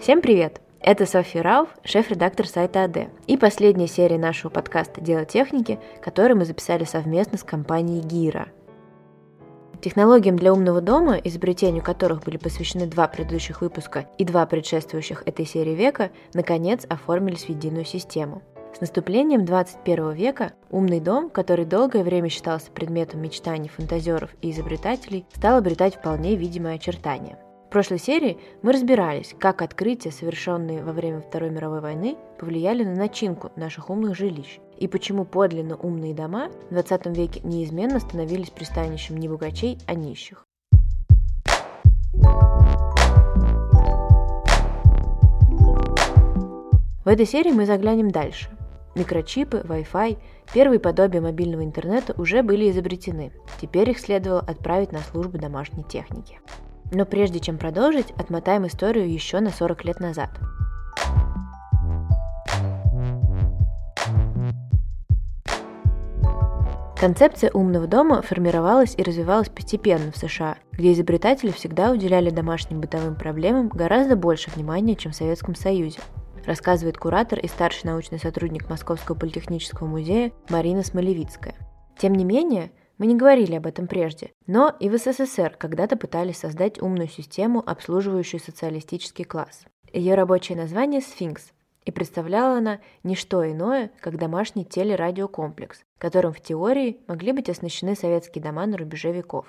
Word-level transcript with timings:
Всем 0.00 0.22
привет! 0.22 0.62
Это 0.80 1.04
Софья 1.04 1.42
Рауф, 1.42 1.68
шеф-редактор 1.84 2.48
сайта 2.48 2.84
АД, 2.84 3.10
и 3.26 3.36
последняя 3.36 3.86
серия 3.86 4.16
нашего 4.16 4.50
подкаста 4.50 5.02
«Дело 5.02 5.26
техники», 5.26 5.78
который 6.00 6.34
мы 6.34 6.46
записали 6.46 6.84
совместно 6.84 7.36
с 7.36 7.42
компанией 7.42 8.00
Гира. 8.00 8.48
Технологиям 9.82 10.36
для 10.36 10.54
умного 10.54 10.80
дома, 10.80 11.16
изобретению 11.16 11.84
которых 11.84 12.22
были 12.24 12.38
посвящены 12.38 12.86
два 12.86 13.08
предыдущих 13.08 13.60
выпуска 13.60 14.06
и 14.16 14.24
два 14.24 14.46
предшествующих 14.46 15.22
этой 15.26 15.44
серии 15.44 15.74
века, 15.74 16.10
наконец 16.32 16.86
оформились 16.88 17.44
в 17.44 17.50
единую 17.50 17.84
систему. 17.84 18.40
С 18.74 18.80
наступлением 18.80 19.44
21 19.44 20.12
века 20.12 20.54
умный 20.70 21.00
дом, 21.00 21.28
который 21.28 21.66
долгое 21.66 22.04
время 22.04 22.30
считался 22.30 22.70
предметом 22.70 23.20
мечтаний 23.20 23.68
фантазеров 23.68 24.30
и 24.40 24.50
изобретателей, 24.50 25.26
стал 25.34 25.58
обретать 25.58 25.96
вполне 25.96 26.36
видимое 26.36 26.76
очертание– 26.76 27.36
в 27.70 27.72
прошлой 27.72 28.00
серии 28.00 28.36
мы 28.62 28.72
разбирались, 28.72 29.32
как 29.38 29.62
открытия, 29.62 30.10
совершенные 30.10 30.82
во 30.82 30.90
время 30.90 31.20
Второй 31.20 31.50
мировой 31.50 31.80
войны, 31.80 32.16
повлияли 32.36 32.82
на 32.82 32.96
начинку 32.96 33.52
наших 33.54 33.90
умных 33.90 34.16
жилищ, 34.16 34.58
и 34.76 34.88
почему 34.88 35.24
подлинно 35.24 35.76
умные 35.76 36.12
дома 36.12 36.50
в 36.68 36.74
20 36.74 37.06
веке 37.16 37.40
неизменно 37.44 38.00
становились 38.00 38.50
пристанищем 38.50 39.18
не 39.18 39.28
богачей, 39.28 39.78
а 39.86 39.94
нищих. 39.94 40.44
В 47.04 47.06
этой 47.06 47.24
серии 47.24 47.52
мы 47.52 47.66
заглянем 47.66 48.10
дальше. 48.10 48.50
Микрочипы, 48.96 49.58
Wi-Fi, 49.58 50.18
первые 50.52 50.80
подобия 50.80 51.20
мобильного 51.20 51.62
интернета 51.62 52.20
уже 52.20 52.42
были 52.42 52.68
изобретены. 52.68 53.30
Теперь 53.60 53.90
их 53.90 54.00
следовало 54.00 54.40
отправить 54.40 54.90
на 54.90 54.98
службы 54.98 55.38
домашней 55.38 55.84
техники. 55.84 56.40
Но 56.92 57.04
прежде 57.04 57.40
чем 57.40 57.58
продолжить, 57.58 58.10
отмотаем 58.12 58.66
историю 58.66 59.12
еще 59.12 59.40
на 59.40 59.50
40 59.50 59.84
лет 59.84 60.00
назад. 60.00 60.30
Концепция 67.00 67.50
умного 67.54 67.86
дома 67.86 68.20
формировалась 68.20 68.94
и 68.94 69.02
развивалась 69.02 69.48
постепенно 69.48 70.12
в 70.12 70.18
США, 70.18 70.58
где 70.72 70.92
изобретатели 70.92 71.50
всегда 71.50 71.92
уделяли 71.92 72.28
домашним 72.28 72.82
бытовым 72.82 73.14
проблемам 73.14 73.68
гораздо 73.68 74.16
больше 74.16 74.50
внимания, 74.50 74.96
чем 74.96 75.12
в 75.12 75.16
Советском 75.16 75.54
Союзе, 75.54 76.00
рассказывает 76.44 76.98
куратор 76.98 77.38
и 77.38 77.48
старший 77.48 77.88
научный 77.88 78.18
сотрудник 78.18 78.68
Московского 78.68 79.16
политехнического 79.16 79.86
музея 79.86 80.32
Марина 80.50 80.82
Смолевицкая. 80.82 81.54
Тем 81.96 82.14
не 82.14 82.24
менее, 82.24 82.70
мы 83.00 83.06
не 83.06 83.16
говорили 83.16 83.54
об 83.54 83.66
этом 83.66 83.86
прежде, 83.86 84.30
но 84.46 84.76
и 84.78 84.90
в 84.90 84.98
СССР 84.98 85.56
когда-то 85.58 85.96
пытались 85.96 86.36
создать 86.36 86.80
умную 86.82 87.08
систему, 87.08 87.62
обслуживающую 87.66 88.38
социалистический 88.38 89.24
класс. 89.24 89.64
Ее 89.90 90.14
рабочее 90.14 90.58
название 90.58 91.00
«Сфинкс», 91.00 91.50
и 91.86 91.92
представляла 91.92 92.58
она 92.58 92.80
не 93.02 93.16
что 93.16 93.50
иное, 93.50 93.90
как 94.00 94.18
домашний 94.18 94.66
телерадиокомплекс, 94.66 95.80
которым 95.96 96.34
в 96.34 96.42
теории 96.42 97.00
могли 97.06 97.32
быть 97.32 97.48
оснащены 97.48 97.96
советские 97.96 98.44
дома 98.44 98.66
на 98.66 98.76
рубеже 98.76 99.12
веков. 99.12 99.46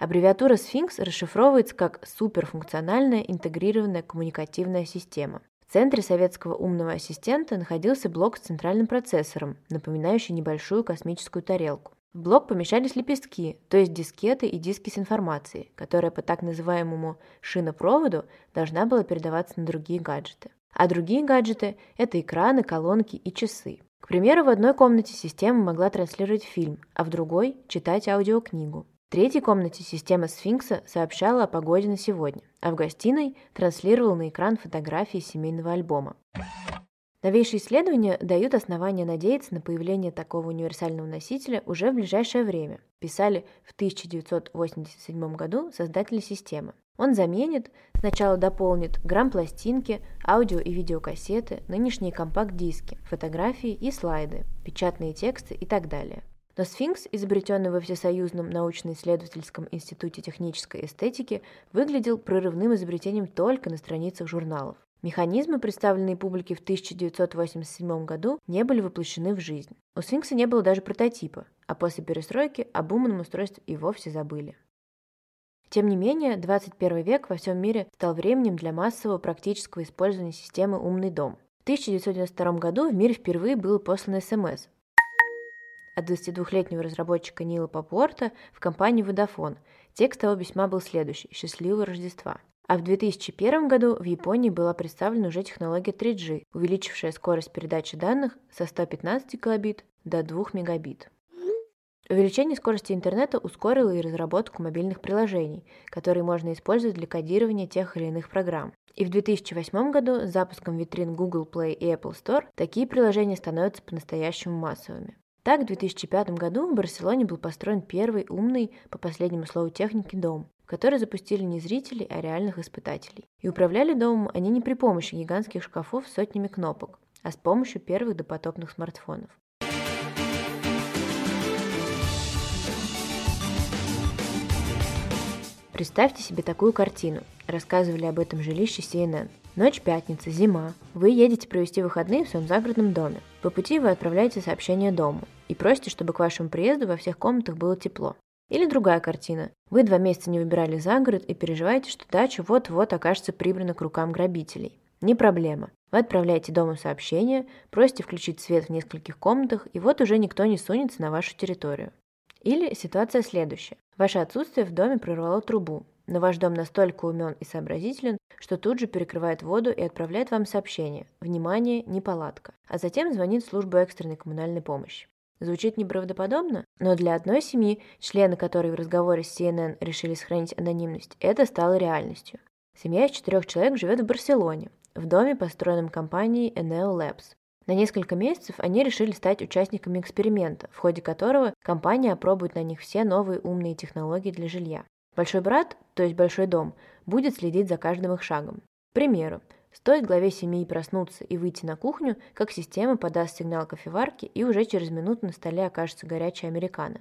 Аббревиатура 0.00 0.56
«Сфинкс» 0.56 0.98
расшифровывается 0.98 1.76
как 1.76 2.04
«суперфункциональная 2.04 3.20
интегрированная 3.20 4.02
коммуникативная 4.02 4.84
система». 4.84 5.42
В 5.68 5.72
центре 5.74 6.02
советского 6.02 6.54
умного 6.54 6.92
ассистента 6.92 7.58
находился 7.58 8.08
блок 8.08 8.38
с 8.38 8.40
центральным 8.40 8.86
процессором, 8.86 9.58
напоминающий 9.68 10.34
небольшую 10.34 10.82
космическую 10.82 11.42
тарелку. 11.42 11.92
В 12.14 12.22
блок 12.22 12.48
помещались 12.48 12.96
лепестки, 12.96 13.58
то 13.68 13.76
есть 13.76 13.92
дискеты 13.92 14.46
и 14.46 14.56
диски 14.58 14.88
с 14.88 14.96
информацией, 14.96 15.70
которая 15.74 16.10
по 16.10 16.22
так 16.22 16.40
называемому 16.40 17.18
шинопроводу 17.42 18.24
должна 18.54 18.86
была 18.86 19.04
передаваться 19.04 19.60
на 19.60 19.66
другие 19.66 20.00
гаджеты. 20.00 20.50
А 20.72 20.88
другие 20.88 21.22
гаджеты– 21.22 21.76
это 21.98 22.18
экраны, 22.18 22.62
колонки 22.62 23.16
и 23.16 23.30
часы. 23.30 23.80
К 24.00 24.08
примеру, 24.08 24.44
в 24.44 24.48
одной 24.48 24.72
комнате 24.72 25.12
система 25.12 25.62
могла 25.62 25.90
транслировать 25.90 26.44
фильм, 26.44 26.78
а 26.94 27.04
в 27.04 27.10
другой– 27.10 27.58
читать 27.68 28.08
аудиокнигу. 28.08 28.86
В 29.08 29.10
третьей 29.10 29.40
комнате 29.40 29.82
система 29.82 30.28
сфинкса 30.28 30.82
сообщала 30.84 31.44
о 31.44 31.46
погоде 31.46 31.88
на 31.88 31.96
сегодня, 31.96 32.42
а 32.60 32.70
в 32.70 32.74
гостиной 32.74 33.38
транслировала 33.54 34.14
на 34.14 34.28
экран 34.28 34.58
фотографии 34.58 35.16
семейного 35.16 35.72
альбома. 35.72 36.14
Новейшие 37.22 37.58
исследования 37.58 38.18
дают 38.20 38.52
основания 38.52 39.06
надеяться 39.06 39.54
на 39.54 39.62
появление 39.62 40.12
такого 40.12 40.48
универсального 40.48 41.06
носителя 41.06 41.62
уже 41.64 41.90
в 41.90 41.94
ближайшее 41.94 42.44
время, 42.44 42.80
писали 42.98 43.46
в 43.64 43.72
1987 43.72 45.36
году 45.36 45.72
создатели 45.72 46.20
системы. 46.20 46.74
Он 46.98 47.14
заменит, 47.14 47.70
сначала 47.98 48.36
дополнит 48.36 49.02
грамм-пластинки, 49.04 50.02
аудио 50.22 50.58
и 50.58 50.70
видеокассеты, 50.70 51.62
нынешние 51.66 52.12
компакт-диски, 52.12 52.98
фотографии 53.04 53.72
и 53.72 53.90
слайды, 53.90 54.44
печатные 54.66 55.14
тексты 55.14 55.54
и 55.54 55.64
так 55.64 55.88
далее. 55.88 56.24
Но 56.58 56.64
сфинкс, 56.64 57.06
изобретенный 57.12 57.70
во 57.70 57.78
Всесоюзном 57.78 58.50
научно-исследовательском 58.50 59.68
институте 59.70 60.22
технической 60.22 60.84
эстетики, 60.84 61.40
выглядел 61.72 62.18
прорывным 62.18 62.74
изобретением 62.74 63.28
только 63.28 63.70
на 63.70 63.76
страницах 63.76 64.26
журналов. 64.26 64.76
Механизмы, 65.02 65.60
представленные 65.60 66.16
публике 66.16 66.56
в 66.56 66.58
1987 66.58 68.04
году, 68.04 68.40
не 68.48 68.64
были 68.64 68.80
воплощены 68.80 69.36
в 69.36 69.40
жизнь. 69.40 69.76
У 69.94 70.02
сфинкса 70.02 70.34
не 70.34 70.46
было 70.46 70.62
даже 70.62 70.82
прототипа, 70.82 71.46
а 71.68 71.76
после 71.76 72.02
перестройки 72.02 72.66
об 72.72 72.90
умном 72.90 73.20
устройстве 73.20 73.62
и 73.68 73.76
вовсе 73.76 74.10
забыли. 74.10 74.56
Тем 75.70 75.86
не 75.86 75.94
менее, 75.94 76.36
21 76.36 77.02
век 77.02 77.30
во 77.30 77.36
всем 77.36 77.56
мире 77.58 77.86
стал 77.94 78.14
временем 78.14 78.56
для 78.56 78.72
массового 78.72 79.18
практического 79.18 79.84
использования 79.84 80.32
системы 80.32 80.84
«Умный 80.84 81.10
дом». 81.10 81.38
В 81.60 81.62
1992 81.62 82.52
году 82.54 82.90
в 82.90 82.94
мире 82.94 83.14
впервые 83.14 83.54
было 83.54 83.78
послано 83.78 84.20
СМС, 84.20 84.66
от 85.98 86.08
22-летнего 86.08 86.82
разработчика 86.82 87.44
Нила 87.44 87.66
Папорта 87.66 88.30
в 88.52 88.60
компанию 88.60 89.04
Vodafone. 89.04 89.56
Текст 89.94 90.20
того 90.20 90.36
письма 90.36 90.68
был 90.68 90.80
следующий 90.80 91.28
«Счастливого 91.32 91.86
Рождества». 91.86 92.40
А 92.68 92.78
в 92.78 92.82
2001 92.82 93.66
году 93.66 93.96
в 93.96 94.04
Японии 94.04 94.50
была 94.50 94.74
представлена 94.74 95.28
уже 95.28 95.42
технология 95.42 95.92
3G, 95.92 96.44
увеличившая 96.52 97.12
скорость 97.12 97.50
передачи 97.50 97.96
данных 97.96 98.38
со 98.50 98.66
115 98.66 99.40
килобит 99.40 99.84
до 100.04 100.22
2 100.22 100.44
мегабит. 100.52 101.10
Увеличение 102.10 102.56
скорости 102.56 102.92
интернета 102.92 103.38
ускорило 103.38 103.90
и 103.90 104.00
разработку 104.00 104.62
мобильных 104.62 105.00
приложений, 105.00 105.64
которые 105.86 106.24
можно 106.24 106.52
использовать 106.52 106.96
для 106.96 107.06
кодирования 107.06 107.66
тех 107.66 107.96
или 107.96 108.04
иных 108.04 108.30
программ. 108.30 108.72
И 108.94 109.04
в 109.04 109.10
2008 109.10 109.90
году 109.90 110.26
с 110.26 110.30
запуском 110.30 110.76
витрин 110.76 111.14
Google 111.14 111.48
Play 111.50 111.72
и 111.72 111.86
Apple 111.86 112.12
Store 112.12 112.44
такие 112.54 112.86
приложения 112.86 113.36
становятся 113.36 113.82
по-настоящему 113.82 114.56
массовыми. 114.56 115.16
Так, 115.42 115.62
в 115.62 115.66
2005 115.66 116.30
году 116.30 116.66
в 116.66 116.74
Барселоне 116.74 117.24
был 117.24 117.38
построен 117.38 117.80
первый 117.80 118.26
умный, 118.28 118.72
по 118.90 118.98
последнему 118.98 119.46
слову 119.46 119.70
техники, 119.70 120.16
дом, 120.16 120.48
который 120.66 120.98
запустили 120.98 121.42
не 121.42 121.60
зрители, 121.60 122.06
а 122.10 122.20
реальных 122.20 122.58
испытателей. 122.58 123.26
И 123.40 123.48
управляли 123.48 123.94
домом 123.94 124.30
они 124.34 124.50
не 124.50 124.60
при 124.60 124.74
помощи 124.74 125.14
гигантских 125.14 125.62
шкафов 125.62 126.06
с 126.06 126.12
сотнями 126.12 126.48
кнопок, 126.48 126.98
а 127.22 127.32
с 127.32 127.36
помощью 127.36 127.80
первых 127.80 128.16
допотопных 128.16 128.70
смартфонов. 128.70 129.30
Представьте 135.72 136.24
себе 136.24 136.42
такую 136.42 136.72
картину. 136.72 137.22
Рассказывали 137.46 138.04
об 138.04 138.18
этом 138.18 138.42
жилище 138.42 138.82
CNN. 138.82 139.28
Ночь 139.58 139.80
пятница, 139.80 140.30
зима. 140.30 140.72
Вы 140.94 141.10
едете 141.10 141.48
провести 141.48 141.82
выходные 141.82 142.24
в 142.24 142.28
своем 142.28 142.46
загородном 142.46 142.92
доме. 142.92 143.20
По 143.42 143.50
пути 143.50 143.80
вы 143.80 143.90
отправляете 143.90 144.40
сообщение 144.40 144.92
дому 144.92 145.22
и 145.48 145.56
просите, 145.56 145.90
чтобы 145.90 146.12
к 146.12 146.20
вашему 146.20 146.48
приезду 146.48 146.86
во 146.86 146.96
всех 146.96 147.18
комнатах 147.18 147.56
было 147.56 147.74
тепло. 147.74 148.14
Или 148.50 148.66
другая 148.66 149.00
картина. 149.00 149.50
Вы 149.68 149.82
два 149.82 149.98
месяца 149.98 150.30
не 150.30 150.38
выбирали 150.38 150.78
за 150.78 151.00
город 151.00 151.24
и 151.24 151.34
переживаете, 151.34 151.90
что 151.90 152.04
дача 152.08 152.44
вот-вот 152.46 152.92
окажется 152.92 153.32
прибрана 153.32 153.74
к 153.74 153.80
рукам 153.80 154.12
грабителей. 154.12 154.78
Не 155.00 155.16
проблема. 155.16 155.70
Вы 155.90 155.98
отправляете 155.98 156.52
дому 156.52 156.76
сообщение, 156.76 157.44
просите 157.70 158.04
включить 158.04 158.38
свет 158.38 158.66
в 158.66 158.70
нескольких 158.70 159.18
комнатах, 159.18 159.66
и 159.72 159.80
вот 159.80 160.00
уже 160.00 160.18
никто 160.18 160.44
не 160.44 160.56
сунется 160.56 161.02
на 161.02 161.10
вашу 161.10 161.36
территорию. 161.36 161.90
Или 162.42 162.74
ситуация 162.74 163.22
следующая. 163.22 163.76
Ваше 163.96 164.20
отсутствие 164.20 164.64
в 164.64 164.70
доме 164.70 164.98
прорвало 164.98 165.40
трубу, 165.40 165.84
но 166.08 166.18
ваш 166.18 166.38
дом 166.38 166.54
настолько 166.54 167.04
умен 167.04 167.36
и 167.38 167.44
сообразителен, 167.44 168.18
что 168.38 168.56
тут 168.56 168.80
же 168.80 168.86
перекрывает 168.86 169.42
воду 169.42 169.70
и 169.70 169.82
отправляет 169.82 170.30
вам 170.30 170.46
сообщение 170.46 171.06
«Внимание, 171.20 171.82
неполадка», 171.82 172.54
а 172.66 172.78
затем 172.78 173.12
звонит 173.12 173.44
в 173.44 173.48
службу 173.48 173.76
экстренной 173.76 174.16
коммунальной 174.16 174.62
помощи. 174.62 175.06
Звучит 175.40 175.76
неправдоподобно, 175.76 176.64
но 176.80 176.96
для 176.96 177.14
одной 177.14 177.42
семьи, 177.42 177.80
члены 178.00 178.36
которой 178.36 178.72
в 178.72 178.74
разговоре 178.74 179.22
с 179.22 179.38
CNN 179.38 179.76
решили 179.80 180.14
сохранить 180.14 180.54
анонимность, 180.58 181.16
это 181.20 181.46
стало 181.46 181.76
реальностью. 181.76 182.40
Семья 182.76 183.06
из 183.06 183.12
четырех 183.12 183.46
человек 183.46 183.76
живет 183.76 184.00
в 184.00 184.06
Барселоне, 184.06 184.70
в 184.94 185.06
доме, 185.06 185.36
построенном 185.36 185.90
компанией 185.90 186.52
Eneo 186.52 186.96
Labs. 186.96 187.34
На 187.66 187.72
несколько 187.72 188.16
месяцев 188.16 188.56
они 188.58 188.82
решили 188.82 189.12
стать 189.12 189.42
участниками 189.42 190.00
эксперимента, 190.00 190.68
в 190.72 190.78
ходе 190.78 191.02
которого 191.02 191.52
компания 191.62 192.12
опробует 192.12 192.54
на 192.54 192.62
них 192.62 192.80
все 192.80 193.04
новые 193.04 193.40
умные 193.40 193.74
технологии 193.74 194.30
для 194.30 194.48
жилья. 194.48 194.84
Большой 195.18 195.40
брат, 195.40 195.76
то 195.94 196.04
есть 196.04 196.14
большой 196.14 196.46
дом, 196.46 196.74
будет 197.04 197.34
следить 197.34 197.68
за 197.68 197.76
каждым 197.76 198.12
их 198.12 198.22
шагом. 198.22 198.62
примеру, 198.92 199.40
стоит 199.72 200.06
главе 200.06 200.30
семьи 200.30 200.64
проснуться 200.64 201.24
и 201.24 201.36
выйти 201.36 201.66
на 201.66 201.74
кухню, 201.74 202.14
как 202.34 202.52
система 202.52 202.96
подаст 202.96 203.38
сигнал 203.38 203.66
кофеварки, 203.66 204.26
и 204.26 204.44
уже 204.44 204.64
через 204.64 204.90
минуту 204.90 205.26
на 205.26 205.32
столе 205.32 205.66
окажется 205.66 206.06
горячая 206.06 206.52
американо. 206.52 207.00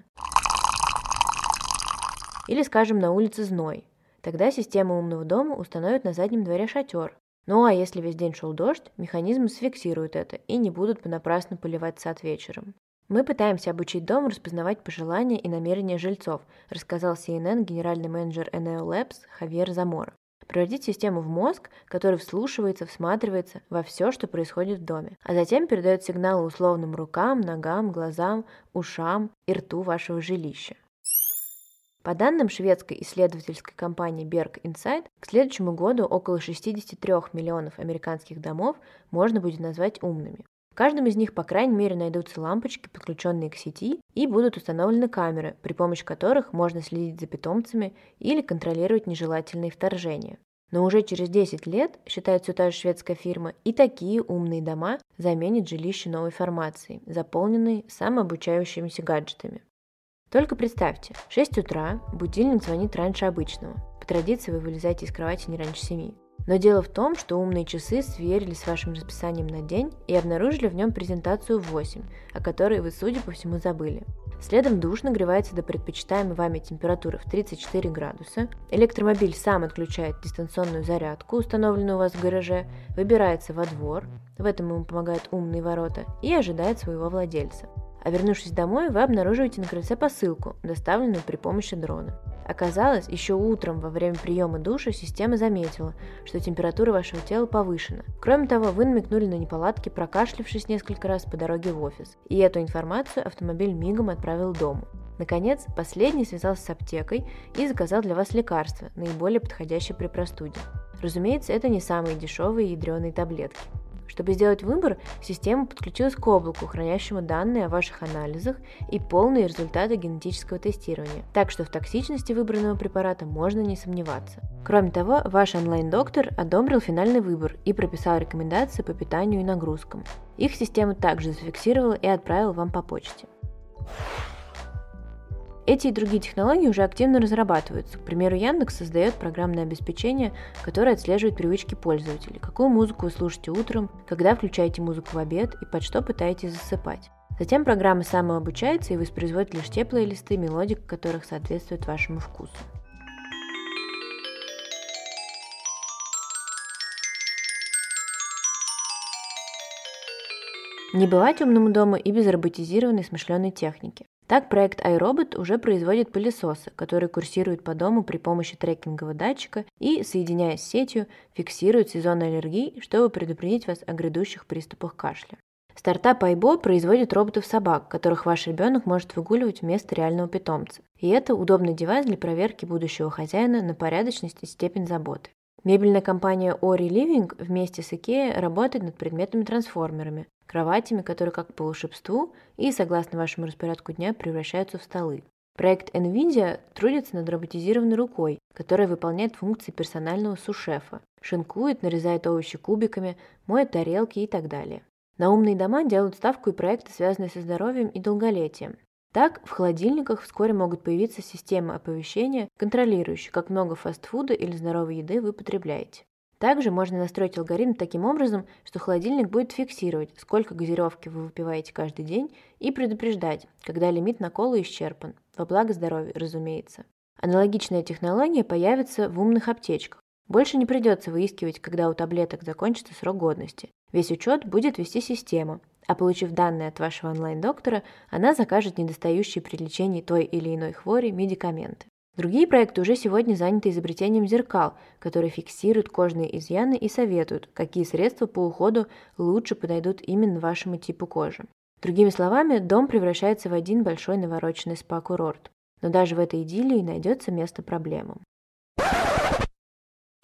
Или, 2.48 2.64
скажем, 2.64 2.98
на 2.98 3.12
улице 3.12 3.44
зной. 3.44 3.84
Тогда 4.22 4.50
система 4.50 4.98
умного 4.98 5.24
дома 5.24 5.54
установит 5.54 6.04
на 6.04 6.14
заднем 6.14 6.44
дворе 6.44 6.66
шатер. 6.66 7.16
Ну 7.46 7.66
а 7.66 7.72
если 7.72 8.02
весь 8.02 8.16
день 8.16 8.34
шел 8.34 8.52
дождь, 8.52 8.92
механизмы 8.98 9.48
сфиксируют 9.48 10.16
это 10.16 10.38
и 10.48 10.58
не 10.58 10.72
будут 10.72 11.04
понапрасну 11.04 11.56
поливать 11.56 12.00
сад 12.00 12.24
вечером. 12.24 12.74
Мы 13.10 13.24
пытаемся 13.24 13.72
обучить 13.72 14.04
дом 14.04 14.28
распознавать 14.28 14.84
пожелания 14.84 15.40
и 15.40 15.48
намерения 15.48 15.98
жильцов, 15.98 16.42
рассказал 16.70 17.14
CNN 17.14 17.64
генеральный 17.64 18.10
менеджер 18.10 18.50
Eneo 18.52 18.82
Labs 18.82 19.20
Хавьер 19.32 19.72
Замора. 19.72 20.14
Превратить 20.46 20.84
систему 20.84 21.22
в 21.22 21.28
мозг, 21.28 21.70
который 21.86 22.18
вслушивается, 22.18 22.86
всматривается 22.86 23.62
во 23.70 23.82
все, 23.82 24.12
что 24.12 24.28
происходит 24.28 24.80
в 24.80 24.86
доме, 24.86 25.18
а 25.24 25.34
затем 25.34 25.68
передает 25.68 26.04
сигналы 26.04 26.46
условным 26.46 26.96
рукам, 26.96 27.40
ногам, 27.40 27.94
глазам, 27.94 28.46
ушам 28.74 29.32
и 29.46 29.54
рту 29.54 29.84
вашего 29.84 30.22
жилища. 30.22 30.76
По 32.04 32.14
данным 32.14 32.50
шведской 32.50 32.98
исследовательской 33.02 33.74
компании 33.76 34.28
Berg 34.28 34.62
Insight, 34.64 35.06
к 35.22 35.28
следующему 35.28 35.74
году 35.74 36.04
около 36.04 36.42
63 36.42 37.14
миллионов 37.32 37.80
американских 37.80 38.42
домов 38.42 38.76
можно 39.12 39.40
будет 39.40 39.60
назвать 39.60 40.04
умными. 40.04 40.46
Каждом 40.78 41.08
из 41.08 41.16
них, 41.16 41.34
по 41.34 41.44
крайней 41.44 41.76
мере, 41.76 41.96
найдутся 41.96 42.40
лампочки, 42.40 42.88
подключенные 42.88 43.50
к 43.50 43.56
сети, 43.56 44.00
и 44.14 44.28
будут 44.28 44.58
установлены 44.58 45.10
камеры, 45.10 45.58
при 45.64 45.74
помощи 45.74 46.06
которых 46.06 46.54
можно 46.54 46.84
следить 46.84 47.20
за 47.20 47.26
питомцами 47.26 47.96
или 48.20 48.44
контролировать 48.44 49.08
нежелательные 49.08 49.72
вторжения. 49.72 50.38
Но 50.70 50.84
уже 50.84 51.02
через 51.02 51.30
10 51.30 51.66
лет, 51.66 51.98
считает 52.06 52.44
все 52.44 52.54
та 52.54 52.70
же 52.70 52.78
шведская 52.78 53.16
фирма, 53.16 53.54
и 53.64 53.74
такие 53.74 54.22
умные 54.22 54.62
дома 54.62 55.00
заменят 55.18 55.68
жилище 55.68 56.12
новой 56.12 56.30
формацией, 56.30 57.02
заполненной 57.08 57.84
самообучающимися 57.88 59.02
гаджетами. 59.02 59.64
Только 60.30 60.56
представьте, 60.56 61.16
6 61.30 61.58
утра, 61.58 62.04
будильник 62.14 62.64
звонит 62.64 62.96
раньше 62.96 63.26
обычного. 63.26 63.78
По 64.00 64.06
традиции 64.06 64.52
вы 64.52 64.60
вылезаете 64.60 65.08
из 65.08 65.12
кровати 65.12 65.50
не 65.50 65.58
раньше 65.58 65.84
7. 65.84 66.12
Но 66.46 66.58
дело 66.58 66.82
в 66.82 66.88
том, 66.88 67.16
что 67.16 67.38
умные 67.38 67.66
часы 67.66 68.02
сверили 68.02 68.54
с 68.54 68.68
вашим 68.68 68.94
расписанием 68.94 69.48
на 69.48 69.62
день 69.62 69.92
и 70.08 70.16
обнаружили 70.16 70.68
в 70.68 70.76
нем 70.76 70.92
презентацию 70.92 71.60
в 71.60 71.72
8, 71.72 72.02
о 72.34 72.42
которой 72.42 72.80
вы, 72.80 72.92
судя 72.92 73.20
по 73.22 73.32
всему, 73.32 73.58
забыли. 73.58 74.04
Следом 74.40 74.80
душ 74.80 75.04
нагревается 75.04 75.56
до 75.56 75.64
предпочитаемой 75.64 76.36
вами 76.36 76.60
температуры 76.60 77.18
в 77.18 77.30
34 77.30 77.90
градуса, 77.90 78.48
электромобиль 78.70 79.34
сам 79.34 79.64
отключает 79.64 80.22
дистанционную 80.22 80.84
зарядку, 80.84 81.38
установленную 81.38 81.96
у 81.96 82.00
вас 82.00 82.14
в 82.14 82.22
гараже, 82.22 82.68
выбирается 82.96 83.54
во 83.54 83.66
двор, 83.66 84.06
в 84.38 84.46
этом 84.46 84.70
ему 84.70 84.86
помогают 84.86 85.28
умные 85.32 85.64
ворота, 85.64 86.06
и 86.22 86.34
ожидает 86.34 86.78
своего 86.78 87.10
владельца 87.10 87.68
а 88.08 88.10
вернувшись 88.10 88.52
домой, 88.52 88.90
вы 88.90 89.04
обнаруживаете 89.04 89.60
на 89.60 89.68
крыльце 89.68 89.98
посылку, 89.98 90.56
доставленную 90.64 91.22
при 91.28 91.36
помощи 91.36 91.76
дрона. 91.76 92.18
Оказалось, 92.48 93.10
еще 93.10 93.34
утром 93.34 93.82
во 93.82 93.90
время 93.90 94.16
приема 94.16 94.60
душа 94.60 94.94
система 94.94 95.36
заметила, 95.36 95.94
что 96.24 96.40
температура 96.40 96.94
вашего 96.94 97.22
тела 97.22 97.48
повышена. 97.48 98.04
Кроме 98.22 98.48
того, 98.48 98.72
вы 98.72 98.86
намекнули 98.86 99.26
на 99.26 99.34
неполадки, 99.34 99.90
прокашлившись 99.90 100.70
несколько 100.70 101.10
раз 101.10 101.26
по 101.26 101.36
дороге 101.36 101.74
в 101.74 101.84
офис, 101.84 102.16
и 102.30 102.38
эту 102.38 102.62
информацию 102.62 103.28
автомобиль 103.28 103.74
мигом 103.74 104.10
отправил 104.10 104.54
дому. 104.54 104.88
Наконец, 105.20 105.66
последний 105.76 106.24
связался 106.24 106.64
с 106.64 106.70
аптекой 106.70 107.26
и 107.58 107.68
заказал 107.68 108.02
для 108.02 108.16
вас 108.16 108.34
лекарства, 108.34 108.88
наиболее 108.96 109.42
подходящее 109.42 109.98
при 109.98 110.08
простуде. 110.08 110.62
Разумеется, 111.02 111.52
это 111.52 111.68
не 111.68 111.82
самые 111.82 112.16
дешевые 112.16 112.72
ядреные 112.72 113.12
таблетки. 113.12 113.60
Чтобы 114.08 114.34
сделать 114.34 114.64
выбор, 114.64 114.98
система 115.22 115.66
подключилась 115.66 116.16
к 116.16 116.28
облаку, 116.28 116.66
хранящему 116.66 117.22
данные 117.22 117.66
о 117.66 117.70
ваших 117.70 118.02
анализах 118.02 118.58
и 118.90 119.00
полные 119.00 119.48
результаты 119.48 119.96
генетического 119.96 120.60
тестирования, 120.60 121.24
так 121.34 121.52
что 121.52 121.64
в 121.64 121.70
токсичности 121.70 122.34
выбранного 122.34 122.76
препарата 122.76 123.26
можно 123.26 123.60
не 123.60 123.76
сомневаться. 123.76 124.42
Кроме 124.66 124.92
того, 124.92 125.22
ваш 125.26 125.56
онлайн-доктор 125.56 126.30
одобрил 126.38 126.80
финальный 126.80 127.22
выбор 127.22 127.58
и 127.66 127.74
прописал 127.74 128.18
рекомендации 128.18 128.82
по 128.82 128.94
питанию 128.94 129.42
и 129.42 129.46
нагрузкам. 129.46 130.04
Их 130.38 130.56
система 130.56 130.96
также 130.96 131.32
зафиксировала 131.32 131.94
и 131.94 132.08
отправила 132.08 132.54
вам 132.54 132.72
по 132.72 132.82
почте. 132.82 133.28
Эти 135.68 135.88
и 135.88 135.92
другие 135.92 136.22
технологии 136.22 136.70
уже 136.70 136.82
активно 136.82 137.20
разрабатываются. 137.20 137.98
К 137.98 138.02
примеру, 138.02 138.38
Яндекс 138.38 138.78
создает 138.78 139.16
программное 139.16 139.64
обеспечение, 139.64 140.32
которое 140.64 140.94
отслеживает 140.94 141.36
привычки 141.36 141.76
пользователей, 141.76 142.40
какую 142.40 142.70
музыку 142.70 143.08
вы 143.08 143.12
слушаете 143.12 143.52
утром, 143.52 143.92
когда 144.08 144.34
включаете 144.34 144.82
музыку 144.82 145.10
в 145.12 145.18
обед 145.18 145.56
и 145.62 145.66
под 145.66 145.84
что 145.84 146.02
пытаетесь 146.02 146.54
засыпать. 146.54 147.12
Затем 147.38 147.66
программа 147.66 148.04
самообучается 148.04 148.94
и 148.94 148.98
воспроизводит 148.98 149.54
лишь 149.54 149.70
те 149.70 149.84
плейлисты, 149.84 150.38
мелодика 150.38 150.86
которых 150.86 151.26
соответствует 151.26 151.86
вашему 151.86 152.20
вкусу. 152.20 152.54
Не 160.94 161.08
бывать 161.08 161.42
умному 161.42 161.72
дому 161.72 161.98
и 161.98 162.12
без 162.14 162.26
роботизированной 162.26 163.04
смышленой 163.04 163.52
техники. 163.52 164.06
Так, 164.28 164.50
проект 164.50 164.82
iRobot 164.86 165.40
уже 165.40 165.58
производит 165.58 166.12
пылесосы, 166.12 166.72
которые 166.76 167.08
курсируют 167.08 167.64
по 167.64 167.74
дому 167.74 168.04
при 168.04 168.18
помощи 168.18 168.58
трекингового 168.58 169.14
датчика 169.16 169.64
и, 169.80 170.04
соединяясь 170.04 170.62
с 170.62 170.68
сетью, 170.68 171.08
фиксируют 171.34 171.90
сезон 171.90 172.22
аллергий, 172.22 172.78
чтобы 172.82 173.10
предупредить 173.10 173.68
вас 173.68 173.80
о 173.88 173.94
грядущих 173.94 174.46
приступах 174.46 174.98
кашля. 174.98 175.38
Стартап 175.76 176.24
Айбо 176.24 176.58
производит 176.58 177.14
роботов-собак, 177.14 177.88
которых 177.88 178.26
ваш 178.26 178.48
ребенок 178.48 178.86
может 178.86 179.16
выгуливать 179.16 179.62
вместо 179.62 179.96
реального 179.96 180.28
питомца. 180.28 180.82
И 181.00 181.08
это 181.08 181.34
удобный 181.34 181.74
девайс 181.74 182.06
для 182.06 182.18
проверки 182.18 182.66
будущего 182.66 183.10
хозяина 183.10 183.62
на 183.62 183.76
порядочность 183.76 184.40
и 184.42 184.46
степень 184.46 184.88
заботы. 184.88 185.30
Мебельная 185.64 186.02
компания 186.02 186.58
Ori 186.62 186.90
Living 186.90 187.32
вместе 187.38 187.82
с 187.82 187.94
IKEA 187.94 188.40
работает 188.40 188.84
над 188.84 188.98
предметами-трансформерами, 188.98 190.28
кроватями, 190.48 191.02
которые 191.02 191.32
как 191.34 191.54
по 191.54 191.66
волшебству 191.66 192.34
и, 192.56 192.72
согласно 192.72 193.20
вашему 193.20 193.46
распорядку 193.46 193.92
дня, 193.92 194.14
превращаются 194.14 194.78
в 194.78 194.84
столы. 194.84 195.24
Проект 195.56 195.94
NVIDIA 195.96 196.60
трудится 196.74 197.16
над 197.16 197.28
роботизированной 197.30 197.96
рукой, 197.96 198.40
которая 198.54 198.88
выполняет 198.88 199.36
функции 199.36 199.72
персонального 199.72 200.36
сушефа, 200.36 201.02
шинкует, 201.22 201.82
нарезает 201.82 202.28
овощи 202.28 202.58
кубиками, 202.58 203.18
моет 203.48 203.72
тарелки 203.72 204.20
и 204.20 204.28
так 204.28 204.48
далее. 204.48 204.84
На 205.18 205.32
умные 205.32 205.56
дома 205.56 205.84
делают 205.84 206.16
ставку 206.16 206.52
и 206.52 206.54
проекты, 206.54 206.92
связанные 206.92 207.30
со 207.30 207.42
здоровьем 207.42 207.88
и 207.88 208.00
долголетием. 208.00 208.78
Так, 209.14 209.42
в 209.46 209.50
холодильниках 209.50 210.22
вскоре 210.22 210.54
могут 210.54 210.84
появиться 210.84 211.24
системы 211.24 211.74
оповещения, 211.74 212.50
контролирующие, 212.58 213.32
как 213.32 213.50
много 213.50 213.74
фастфуда 213.74 214.36
или 214.36 214.56
здоровой 214.56 214.98
еды 214.98 215.22
вы 215.22 215.34
потребляете. 215.34 216.04
Также 216.40 216.70
можно 216.70 217.00
настроить 217.00 217.38
алгоритм 217.38 217.74
таким 217.74 218.06
образом, 218.06 218.46
что 218.64 218.80
холодильник 218.80 219.30
будет 219.30 219.52
фиксировать, 219.52 220.12
сколько 220.18 220.54
газировки 220.54 221.10
вы 221.10 221.24
выпиваете 221.24 221.74
каждый 221.74 222.06
день, 222.06 222.32
и 222.60 222.72
предупреждать, 222.72 223.48
когда 223.64 223.90
лимит 223.90 224.20
на 224.20 224.30
колу 224.30 224.60
исчерпан, 224.62 225.16
во 225.36 225.46
благо 225.46 225.74
здоровья, 225.74 226.12
разумеется. 226.14 226.86
Аналогичная 227.20 227.82
технология 227.82 228.44
появится 228.44 229.10
в 229.10 229.20
умных 229.20 229.50
аптечках. 229.50 230.00
Больше 230.28 230.58
не 230.58 230.66
придется 230.66 231.10
выискивать, 231.10 231.60
когда 231.60 231.90
у 231.90 231.94
таблеток 231.94 232.44
закончится 232.44 232.94
срок 232.94 233.18
годности. 233.18 233.70
Весь 233.92 234.12
учет 234.12 234.46
будет 234.46 234.78
вести 234.78 235.02
система, 235.02 235.62
а 235.88 235.96
получив 235.96 236.32
данные 236.32 236.68
от 236.68 236.80
вашего 236.80 237.12
онлайн-доктора, 237.12 237.82
она 238.10 238.36
закажет 238.36 238.78
недостающие 238.78 239.42
при 239.42 239.56
лечении 239.56 240.02
той 240.02 240.26
или 240.26 240.54
иной 240.54 240.74
хвори 240.74 241.12
медикаменты. 241.12 241.88
Другие 242.18 242.48
проекты 242.48 242.82
уже 242.82 242.96
сегодня 242.96 243.36
заняты 243.36 243.70
изобретением 243.70 244.26
зеркал, 244.26 244.74
которые 244.98 245.30
фиксируют 245.30 245.90
кожные 245.90 246.36
изъяны 246.40 246.76
и 246.76 246.90
советуют, 246.90 247.48
какие 247.54 247.84
средства 247.84 248.26
по 248.26 248.40
уходу 248.40 248.88
лучше 249.20 249.54
подойдут 249.54 250.02
именно 250.02 250.40
вашему 250.40 250.78
типу 250.78 251.06
кожи. 251.06 251.46
Другими 251.80 252.10
словами, 252.10 252.58
дом 252.58 252.88
превращается 252.88 253.50
в 253.50 253.54
один 253.54 253.84
большой 253.84 254.18
навороченный 254.18 254.76
спа-курорт. 254.76 255.52
Но 255.84 255.90
даже 255.90 256.16
в 256.16 256.20
этой 256.20 256.42
идиллии 256.42 256.82
найдется 256.82 257.32
место 257.32 257.62
проблемам. 257.62 258.20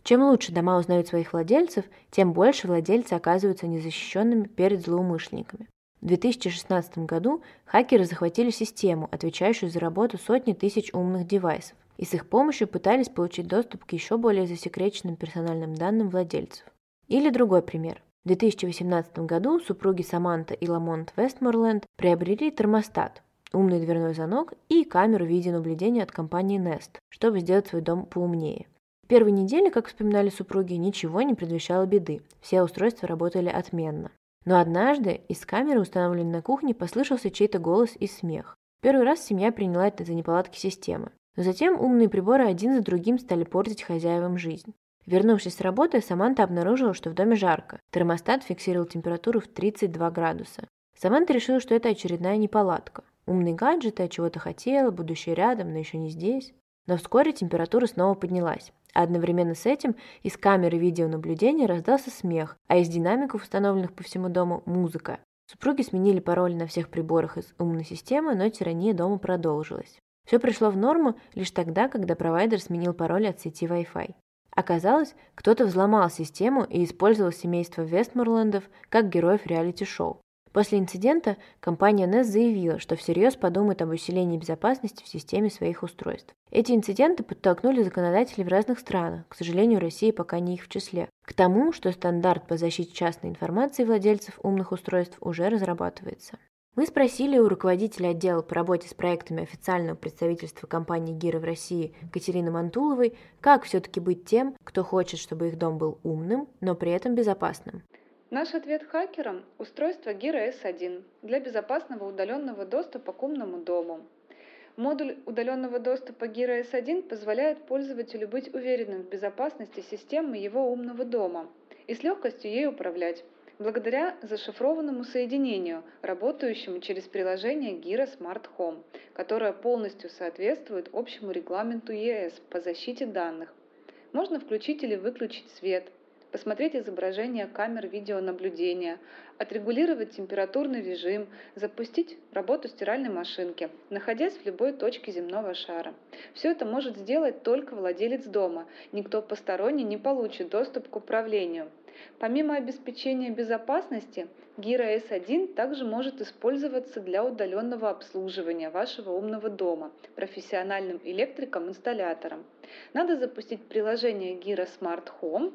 Чем 0.01 0.23
лучше 0.23 0.51
дома 0.51 0.79
узнают 0.79 1.07
своих 1.07 1.31
владельцев, 1.31 1.85
тем 2.09 2.33
больше 2.33 2.65
владельцы 2.67 3.13
оказываются 3.13 3.67
незащищенными 3.67 4.45
перед 4.47 4.81
злоумышленниками. 4.83 5.67
В 6.01 6.07
2016 6.07 6.97
году 7.05 7.43
хакеры 7.65 8.05
захватили 8.05 8.49
систему, 8.49 9.07
отвечающую 9.11 9.69
за 9.69 9.79
работу 9.79 10.17
сотни 10.17 10.53
тысяч 10.53 10.91
умных 10.91 11.27
девайсов 11.27 11.77
и 11.97 12.05
с 12.05 12.13
их 12.13 12.27
помощью 12.27 12.67
пытались 12.67 13.09
получить 13.09 13.47
доступ 13.47 13.85
к 13.85 13.93
еще 13.93 14.17
более 14.17 14.47
засекреченным 14.47 15.15
персональным 15.15 15.75
данным 15.75 16.09
владельцев. 16.09 16.65
Или 17.07 17.29
другой 17.29 17.61
пример. 17.61 18.01
В 18.23 18.27
2018 18.29 19.19
году 19.19 19.59
супруги 19.59 20.01
Саманта 20.01 20.53
и 20.53 20.67
Ламонт 20.67 21.13
Вестморленд 21.17 21.85
приобрели 21.97 22.51
термостат, 22.51 23.21
умный 23.51 23.79
дверной 23.79 24.13
звонок 24.13 24.53
и 24.69 24.85
камеру 24.85 25.25
видеонаблюдения 25.25 26.03
от 26.03 26.11
компании 26.11 26.59
Nest, 26.59 26.99
чтобы 27.09 27.41
сделать 27.41 27.67
свой 27.67 27.81
дом 27.81 28.05
поумнее. 28.05 28.67
В 29.03 29.07
первой 29.07 29.31
неделе, 29.31 29.69
как 29.69 29.87
вспоминали 29.87 30.29
супруги, 30.29 30.75
ничего 30.75 31.21
не 31.21 31.33
предвещало 31.33 31.85
беды. 31.85 32.21
Все 32.39 32.63
устройства 32.63 33.07
работали 33.07 33.49
отменно. 33.49 34.09
Но 34.45 34.59
однажды 34.59 35.21
из 35.27 35.45
камеры, 35.45 35.81
установленной 35.81 36.31
на 36.31 36.41
кухне, 36.41 36.73
послышался 36.73 37.29
чей-то 37.29 37.59
голос 37.59 37.91
и 37.99 38.07
смех. 38.07 38.57
Первый 38.81 39.05
раз 39.05 39.25
семья 39.25 39.51
приняла 39.51 39.87
это 39.87 40.05
за 40.05 40.13
неполадки 40.13 40.57
системы. 40.57 41.11
Но 41.35 41.43
затем 41.43 41.79
умные 41.79 42.09
приборы 42.09 42.45
один 42.45 42.75
за 42.75 42.81
другим 42.81 43.17
стали 43.17 43.43
портить 43.43 43.83
хозяевам 43.83 44.37
жизнь. 44.37 44.73
Вернувшись 45.05 45.55
с 45.55 45.61
работы, 45.61 46.01
Саманта 46.01 46.43
обнаружила, 46.43 46.93
что 46.93 47.09
в 47.09 47.13
доме 47.13 47.35
жарко. 47.35 47.79
Термостат 47.91 48.43
фиксировал 48.43 48.85
температуру 48.85 49.39
в 49.39 49.47
32 49.47 50.11
градуса. 50.11 50.67
Саманта 50.97 51.33
решила, 51.33 51.59
что 51.59 51.75
это 51.75 51.89
очередная 51.89 52.37
неполадка. 52.37 53.03
Умный 53.25 53.53
гаджет, 53.53 53.99
я 53.99 54.07
чего-то 54.07 54.39
хотела, 54.39 54.91
будущее 54.91 55.35
рядом, 55.35 55.71
но 55.71 55.79
еще 55.79 55.97
не 55.97 56.09
здесь. 56.09 56.53
Но 56.87 56.97
вскоре 56.97 57.33
температура 57.33 57.85
снова 57.85 58.13
поднялась. 58.13 58.71
А 58.93 59.03
одновременно 59.03 59.55
с 59.55 59.65
этим 59.65 59.95
из 60.21 60.37
камеры 60.37 60.77
видеонаблюдения 60.77 61.67
раздался 61.67 62.11
смех, 62.11 62.57
а 62.67 62.77
из 62.77 62.89
динамиков, 62.89 63.41
установленных 63.41 63.93
по 63.93 64.03
всему 64.03 64.29
дому, 64.29 64.61
музыка. 64.65 65.19
Супруги 65.51 65.81
сменили 65.81 66.19
пароль 66.19 66.55
на 66.55 66.67
всех 66.67 66.89
приборах 66.89 67.37
из 67.37 67.53
умной 67.57 67.85
системы, 67.85 68.35
но 68.35 68.49
тирания 68.49 68.93
дома 68.93 69.17
продолжилась. 69.17 69.99
Все 70.25 70.39
пришло 70.39 70.69
в 70.69 70.77
норму 70.77 71.15
лишь 71.35 71.51
тогда, 71.51 71.87
когда 71.89 72.15
провайдер 72.15 72.59
сменил 72.61 72.93
пароль 72.93 73.27
от 73.27 73.39
сети 73.39 73.65
Wi-Fi. 73.65 74.15
Оказалось, 74.55 75.15
кто-то 75.35 75.65
взломал 75.65 76.09
систему 76.09 76.63
и 76.63 76.83
использовал 76.83 77.31
семейство 77.31 77.81
Вестморландов 77.81 78.63
как 78.89 79.09
героев 79.09 79.45
реалити-шоу. 79.45 80.21
После 80.53 80.77
инцидента 80.77 81.37
компания 81.59 82.05
NES 82.05 82.25
заявила, 82.25 82.77
что 82.77 82.95
всерьез 82.95 83.35
подумает 83.35 83.81
об 83.81 83.89
усилении 83.89 84.37
безопасности 84.37 85.03
в 85.03 85.07
системе 85.07 85.49
своих 85.49 85.81
устройств. 85.81 86.31
Эти 86.51 86.73
инциденты 86.73 87.23
подтолкнули 87.23 87.81
законодателей 87.81 88.45
в 88.45 88.49
разных 88.49 88.77
странах, 88.77 89.27
к 89.27 89.33
сожалению, 89.33 89.79
Россия 89.79 90.13
пока 90.13 90.39
не 90.39 90.53
их 90.53 90.65
в 90.65 90.69
числе, 90.69 91.09
к 91.25 91.33
тому, 91.33 91.73
что 91.73 91.91
стандарт 91.91 92.45
по 92.47 92.57
защите 92.57 92.93
частной 92.93 93.31
информации 93.31 93.83
владельцев 93.83 94.39
умных 94.43 94.71
устройств 94.71 95.17
уже 95.21 95.49
разрабатывается. 95.49 96.37
Мы 96.75 96.87
спросили 96.87 97.37
у 97.37 97.47
руководителя 97.47 98.09
отдела 98.09 98.41
по 98.41 98.55
работе 98.55 98.89
с 98.89 98.95
проектами 98.95 99.43
официального 99.43 99.95
представительства 99.95 100.65
компании 100.65 101.13
«Гира» 101.13 101.37
в 101.37 101.43
России 101.43 101.93
Катерины 102.11 102.49
Мантуловой, 102.49 103.15
как 103.41 103.65
все-таки 103.65 103.99
быть 103.99 104.25
тем, 104.25 104.55
кто 104.63 104.83
хочет, 104.83 105.19
чтобы 105.19 105.49
их 105.49 105.59
дом 105.59 105.77
был 105.77 105.99
умным, 106.01 106.49
но 106.61 106.73
при 106.73 106.91
этом 106.91 107.13
безопасным. 107.13 107.83
Наш 108.31 108.55
ответ 108.55 108.81
хакерам– 108.89 109.43
устройство 109.59 110.15
Gira 110.15 110.51
S1 110.51 111.03
для 111.21 111.39
безопасного 111.39 112.09
удаленного 112.09 112.65
доступа 112.65 113.13
к 113.13 113.21
умному 113.21 113.59
дому. 113.59 114.01
Модуль 114.75 115.17
удаленного 115.27 115.77
доступа 115.77 116.25
Gira 116.25 116.65
S1 116.67 117.03
позволяет 117.03 117.67
пользователю 117.67 118.27
быть 118.27 118.51
уверенным 118.51 119.03
в 119.03 119.09
безопасности 119.09 119.81
системы 119.91 120.37
его 120.37 120.71
умного 120.71 121.05
дома 121.05 121.47
и 121.85 121.93
с 121.93 122.01
легкостью 122.01 122.49
ей 122.49 122.65
управлять, 122.65 123.23
благодаря 123.59 124.15
зашифрованному 124.21 125.03
соединению, 125.03 125.83
работающему 126.01 126.79
через 126.79 127.03
приложение 127.03 127.73
Gira 127.73 128.09
Smart 128.17 128.45
Home, 128.57 128.83
которое 129.13 129.53
полностью 129.53 130.09
соответствует 130.09 130.89
общему 130.93 131.31
регламенту 131.31 131.91
ЕС 131.91 132.33
по 132.49 132.59
защите 132.59 133.05
данных. 133.05 133.53
Можно 134.11 134.39
включить 134.39 134.83
или 134.83 134.95
выключить 134.95 135.49
свет– 135.51 135.91
посмотреть 136.33 136.75
изображение 136.75 137.45
камер 137.45 137.87
видеонаблюдения, 137.87 138.97
отрегулировать 139.37 140.15
температурный 140.15 140.81
режим, 140.81 141.27
запустить 141.53 142.17
работу 142.31 142.67
стиральной 142.67 143.11
машинки, 143.11 143.69
находясь 143.91 144.33
в 144.33 144.43
любой 144.43 144.73
точке 144.73 145.11
земного 145.11 145.53
шара. 145.53 145.93
Все 146.33 146.49
это 146.49 146.65
может 146.65 146.97
сделать 146.97 147.43
только 147.43 147.75
владелец 147.75 148.25
дома. 148.25 148.65
Никто 148.91 149.21
посторонний 149.21 149.83
не 149.83 149.97
получит 149.97 150.49
доступ 150.49 150.89
к 150.89 150.95
управлению. 150.95 151.69
Помимо 152.19 152.55
обеспечения 152.55 153.29
безопасности, 153.29 154.27
Gira 154.57 154.95
S1 154.97 155.55
также 155.55 155.83
может 155.83 156.21
использоваться 156.21 156.99
для 156.99 157.25
удаленного 157.25 157.89
обслуживания 157.89 158.69
вашего 158.69 159.11
умного 159.11 159.49
дома 159.49 159.91
профессиональным 160.15 161.01
электриком-инсталлятором. 161.03 162.43
Надо 162.93 163.17
запустить 163.17 163.63
приложение 163.63 164.35
Gira 164.35 164.67
Smart 164.79 165.09
Home, 165.21 165.53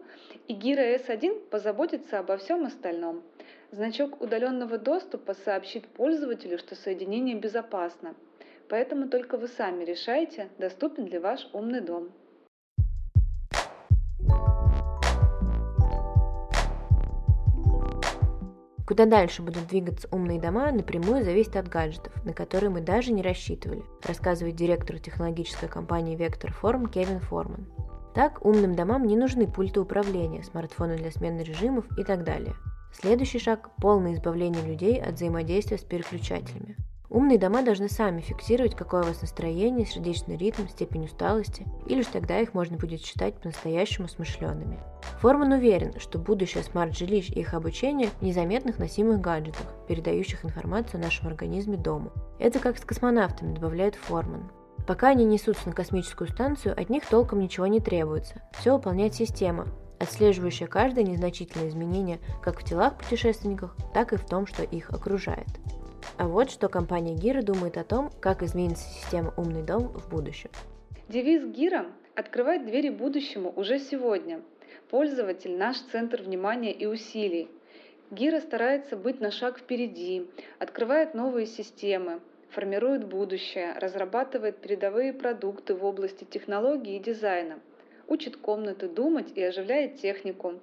и 0.49 0.55
Gira 0.55 0.97
S1 0.97 1.49
позаботится 1.49 2.19
обо 2.19 2.37
всем 2.37 2.67
остальном. 2.67 3.23
Значок 3.71 4.21
удаленного 4.21 4.79
доступа 4.79 5.35
сообщит 5.35 5.87
пользователю, 5.87 6.59
что 6.59 6.75
соединение 6.75 7.37
безопасно. 7.37 8.15
Поэтому 8.69 9.09
только 9.09 9.37
вы 9.37 9.47
сами 9.47 9.85
решаете, 9.85 10.49
доступен 10.59 11.07
ли 11.07 11.19
ваш 11.19 11.49
умный 11.53 11.81
дом. 11.81 12.11
Куда 18.89 19.05
дальше 19.05 19.43
будут 19.43 19.67
двигаться 19.67 20.09
умные 20.11 20.41
дома, 20.41 20.73
напрямую 20.73 21.23
зависит 21.23 21.57
от 21.57 21.69
гаджетов, 21.69 22.25
на 22.25 22.33
которые 22.33 22.71
мы 22.71 22.81
даже 22.81 23.13
не 23.13 23.21
рассчитывали, 23.21 23.85
рассказывает 24.03 24.57
директор 24.57 24.99
технологической 24.99 25.69
компании 25.69 26.17
Vector 26.17 26.51
Form 26.59 26.91
Кевин 26.91 27.21
Форман. 27.21 27.67
Так, 28.15 28.43
умным 28.43 28.75
домам 28.75 29.07
не 29.07 29.15
нужны 29.15 29.47
пульты 29.47 29.81
управления, 29.81 30.43
смартфоны 30.43 30.97
для 30.97 31.11
смены 31.11 31.43
режимов 31.43 31.85
и 31.99 32.03
так 32.03 32.25
далее. 32.25 32.55
Следующий 32.99 33.39
шаг– 33.39 33.69
полное 33.77 34.15
избавление 34.15 34.65
людей 34.65 34.99
от 34.99 35.17
взаимодействия 35.17 35.77
с 35.77 35.83
переключателями. 35.83 36.75
Умные 37.11 37.39
дома 37.39 37.63
должны 37.63 37.89
сами 37.89 38.21
фиксировать, 38.21 38.77
какое 38.77 39.03
у 39.03 39.07
вас 39.07 39.23
настроение, 39.23 39.87
сердечный 39.87 40.37
ритм, 40.37 40.69
степень 40.69 41.07
усталости, 41.07 41.67
и 41.87 41.95
лишь 41.95 42.07
тогда 42.07 42.39
их 42.39 42.53
можно 42.53 42.77
будет 42.77 43.01
считать 43.01 43.35
по-настоящему 43.41 44.09
смышленными. 44.09 44.79
Форман 45.21 45.53
уверен, 45.53 45.99
что 45.99 46.19
будущее 46.19 46.63
смарт-жилищ 46.63 47.31
и 47.31 47.41
их 47.41 47.55
обучение 47.55 48.11
в 48.21 48.23
незаметных 48.23 48.79
носимых 48.79 49.23
гаджетах, 49.23 49.67
передающих 49.89 50.45
информацию 50.45 51.01
о 51.01 51.05
нашем 51.05 51.29
организме 51.29 51.79
дому. 51.79 52.13
Это 52.39 52.59
как 52.59 52.77
с 52.77 52.83
космонавтами, 52.83 53.55
добавляет 53.55 53.95
Форман. 53.95 54.51
Пока 54.87 55.09
они 55.09 55.25
несутся 55.25 55.69
на 55.69 55.75
космическую 55.75 56.29
станцию, 56.29 56.79
от 56.79 56.91
них 56.91 57.07
толком 57.07 57.41
ничего 57.41 57.67
не 57.67 57.81
требуется. 57.81 58.43
Все 58.59 58.75
выполняет 58.75 59.15
система, 59.15 59.67
отслеживающая 59.99 60.67
каждое 60.67 61.05
незначительное 61.05 61.69
изменение 61.69 62.21
как 62.43 62.61
в 62.61 62.65
телах 62.65 62.97
путешественников, 62.99 63.75
так 63.95 64.13
и 64.13 64.17
в 64.17 64.27
том, 64.27 64.47
что 64.47 64.63
их 64.63 64.91
окружает. 64.91 65.49
А 66.19 66.27
вот 66.27 66.51
что 66.51 66.69
компания 66.69 67.15
Гира 67.15 67.43
думает 67.43 67.77
о 67.77 67.85
том, 67.85 68.11
как 68.21 68.43
изменится 68.43 68.89
система 68.89 69.33
«Умный 69.37 69.63
дом» 69.63 69.87
в 69.87 70.11
будущем. 70.11 70.51
Девиз 71.09 71.45
Гира 71.45 71.87
открывает 72.17 72.67
двери 72.67 72.89
будущему 72.89 73.53
уже 73.55 73.79
сегодня. 73.79 74.43
Пользователь– 74.91 75.57
наш 75.57 75.79
центр 75.93 76.21
внимания 76.21 76.73
и 76.73 76.87
усилий. 76.87 77.49
Гира 78.11 78.41
старается 78.41 78.97
быть 78.97 79.21
на 79.21 79.31
шаг 79.31 79.61
впереди, 79.61 80.29
открывает 80.59 81.15
новые 81.15 81.47
системы, 81.47 82.19
формирует 82.51 83.07
будущее, 83.07 83.75
разрабатывает 83.79 84.59
передовые 84.59 85.13
продукты 85.13 85.77
в 85.77 85.85
области 85.85 86.25
технологий 86.25 86.97
и 86.97 87.01
дизайна, 87.01 87.61
учит 88.09 88.37
комнаты 88.37 88.89
думать 88.89 89.31
и 89.37 89.43
оживляет 89.45 90.01
технику. 90.01 90.55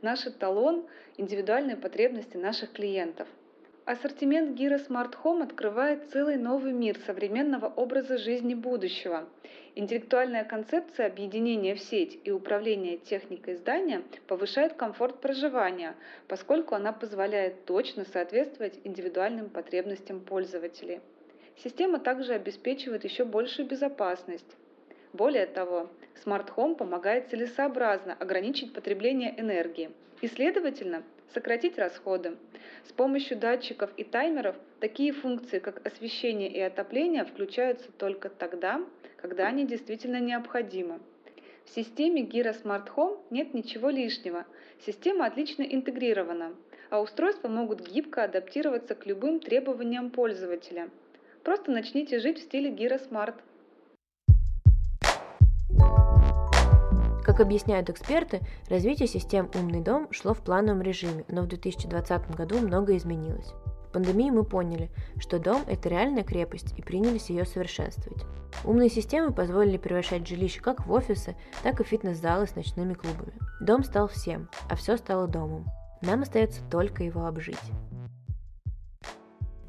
Наш 0.00 0.28
эталон– 0.28 0.86
индивидуальные 1.16 1.76
потребности 1.76 2.36
наших 2.36 2.70
клиентов– 2.70 3.26
Ассортимент 3.84 4.54
Гира 4.54 4.76
Smart 4.76 5.12
Home 5.24 5.42
открывает 5.42 6.08
целый 6.12 6.36
новый 6.36 6.72
мир 6.72 6.96
современного 7.04 7.66
образа 7.66 8.16
жизни 8.16 8.54
будущего. 8.54 9.28
Интеллектуальная 9.74 10.44
концепция 10.44 11.08
объединения 11.08 11.74
в 11.74 11.80
сеть 11.80 12.16
и 12.22 12.30
управления 12.30 12.96
техникой 12.96 13.56
здания 13.56 14.02
повышает 14.28 14.74
комфорт 14.74 15.20
проживания, 15.20 15.96
поскольку 16.28 16.76
она 16.76 16.92
позволяет 16.92 17.64
точно 17.64 18.04
соответствовать 18.04 18.78
индивидуальным 18.84 19.50
потребностям 19.50 20.20
пользователей. 20.20 21.00
Система 21.56 21.98
также 21.98 22.34
обеспечивает 22.34 23.02
еще 23.02 23.24
большую 23.24 23.66
безопасность. 23.66 24.56
Более 25.12 25.46
того, 25.46 25.90
Smart 26.24 26.54
Home 26.54 26.76
помогает 26.76 27.30
целесообразно 27.30 28.14
ограничить 28.14 28.74
потребление 28.74 29.34
энергии 29.40 29.90
и, 30.20 30.28
следовательно, 30.28 31.02
сократить 31.32 31.78
расходы. 31.78 32.36
С 32.84 32.92
помощью 32.92 33.38
датчиков 33.38 33.90
и 33.96 34.04
таймеров 34.04 34.56
такие 34.80 35.12
функции, 35.12 35.58
как 35.58 35.86
освещение 35.86 36.50
и 36.50 36.60
отопление, 36.60 37.24
включаются 37.24 37.90
только 37.92 38.28
тогда, 38.28 38.80
когда 39.16 39.46
они 39.46 39.66
действительно 39.66 40.20
необходимы. 40.20 41.00
В 41.64 41.70
системе 41.70 42.22
Gira 42.22 42.54
Smart 42.60 42.88
Home 42.96 43.20
нет 43.30 43.54
ничего 43.54 43.90
лишнего. 43.90 44.46
Система 44.84 45.26
отлично 45.26 45.62
интегрирована, 45.62 46.54
а 46.90 47.00
устройства 47.00 47.48
могут 47.48 47.88
гибко 47.88 48.24
адаптироваться 48.24 48.94
к 48.94 49.06
любым 49.06 49.40
требованиям 49.40 50.10
пользователя. 50.10 50.90
Просто 51.44 51.70
начните 51.70 52.18
жить 52.18 52.38
в 52.38 52.42
стиле 52.42 52.70
Gira 52.70 53.00
Smart– 53.08 53.34
Как 57.24 57.38
объясняют 57.38 57.88
эксперты, 57.88 58.40
развитие 58.68 59.06
систем 59.06 59.48
«Умный 59.54 59.80
дом» 59.80 60.08
шло 60.10 60.34
в 60.34 60.40
плановом 60.40 60.82
режиме, 60.82 61.24
но 61.28 61.42
в 61.42 61.46
2020 61.46 62.34
году 62.34 62.58
многое 62.58 62.96
изменилось. 62.96 63.52
В 63.88 63.92
пандемии 63.92 64.30
мы 64.30 64.42
поняли, 64.42 64.90
что 65.18 65.38
дом– 65.38 65.62
это 65.68 65.88
реальная 65.88 66.24
крепость 66.24 66.74
и 66.76 66.82
принялись 66.82 67.30
ее 67.30 67.44
совершенствовать. 67.44 68.24
Умные 68.64 68.88
системы 68.88 69.32
позволили 69.32 69.76
превращать 69.76 70.26
жилища 70.26 70.60
как 70.60 70.84
в 70.84 70.90
офисы, 70.90 71.36
так 71.62 71.80
и 71.80 71.84
фитнес-залы 71.84 72.46
с 72.46 72.56
ночными 72.56 72.94
клубами. 72.94 73.34
Дом 73.60 73.84
стал 73.84 74.08
всем, 74.08 74.48
а 74.68 74.74
все 74.74 74.96
стало 74.96 75.28
домом. 75.28 75.66
Нам 76.00 76.22
остается 76.22 76.62
только 76.70 77.04
его 77.04 77.26
обжить. 77.26 77.56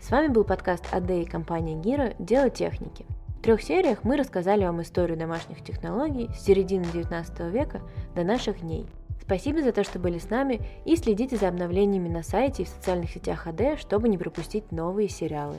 С 0.01 0.09
вами 0.09 0.27
был 0.27 0.43
подкаст 0.43 0.85
АД 0.91 1.11
и 1.11 1.25
компания 1.25 1.75
Гира 1.75 2.15
«Дело 2.17 2.49
техники». 2.49 3.05
Трех 3.43 3.61
сериях 3.61 4.05
мы 4.05 4.15
рассказали 4.15 4.63
вам 4.63 4.81
историю 4.81 5.17
домашних 5.17 5.61
технологий 5.65 6.29
с 6.33 6.45
середины 6.45 6.85
19 6.85 7.41
века 7.51 7.81
до 8.15 8.23
наших 8.23 8.61
дней. 8.61 8.85
Спасибо 9.21 9.61
за 9.61 9.73
то, 9.73 9.83
что 9.83 9.99
были 9.99 10.17
с 10.17 10.29
нами 10.29 10.61
и 10.85 10.95
следите 10.95 11.35
за 11.35 11.49
обновлениями 11.49 12.07
на 12.07 12.23
сайте 12.23 12.63
и 12.63 12.65
в 12.65 12.69
социальных 12.69 13.09
сетях 13.09 13.45
АД, 13.45 13.77
чтобы 13.77 14.07
не 14.07 14.17
пропустить 14.17 14.71
новые 14.71 15.09
сериалы. 15.09 15.57